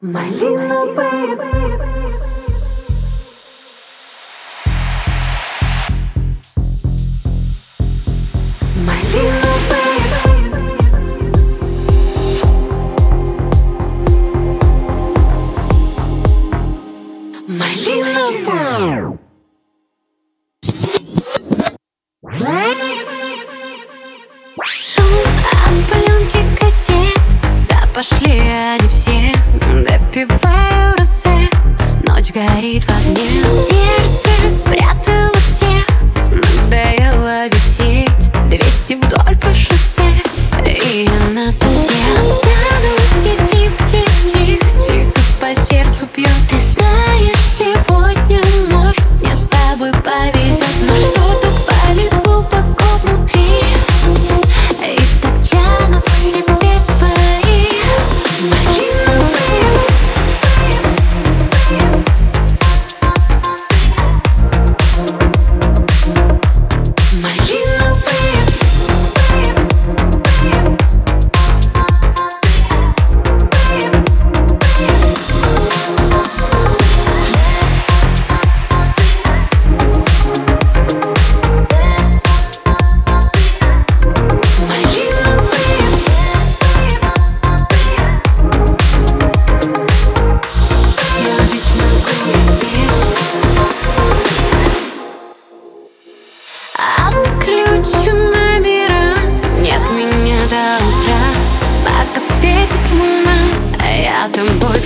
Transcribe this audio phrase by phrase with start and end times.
[0.00, 1.34] My little baby.
[8.76, 9.58] My little
[17.48, 18.32] My little
[30.18, 31.48] закрываю росе
[32.06, 33.44] Ночь горит в огне.
[33.44, 34.87] Сердце спрятано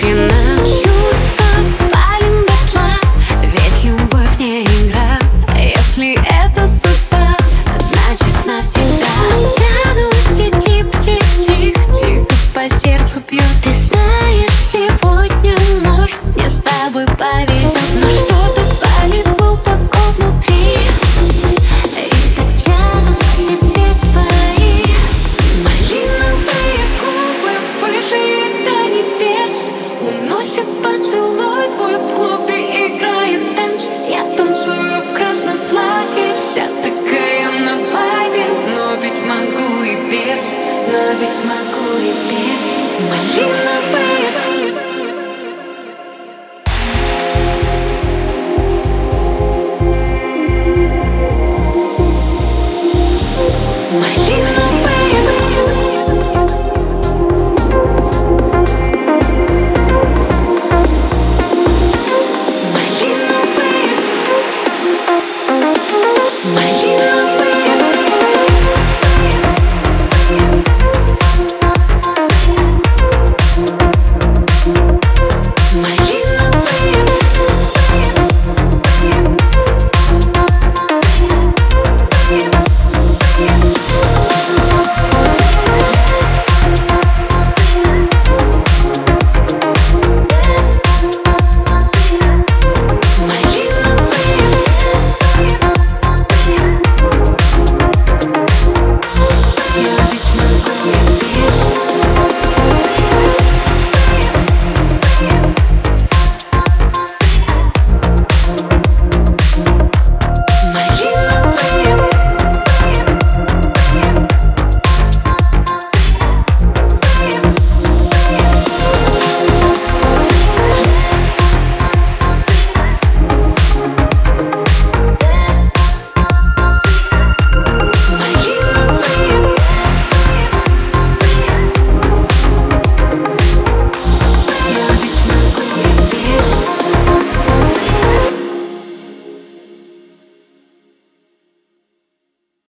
[0.03, 0.42] looking at
[41.23, 42.67] ведь могу и без.
[43.09, 44.22] Малиновый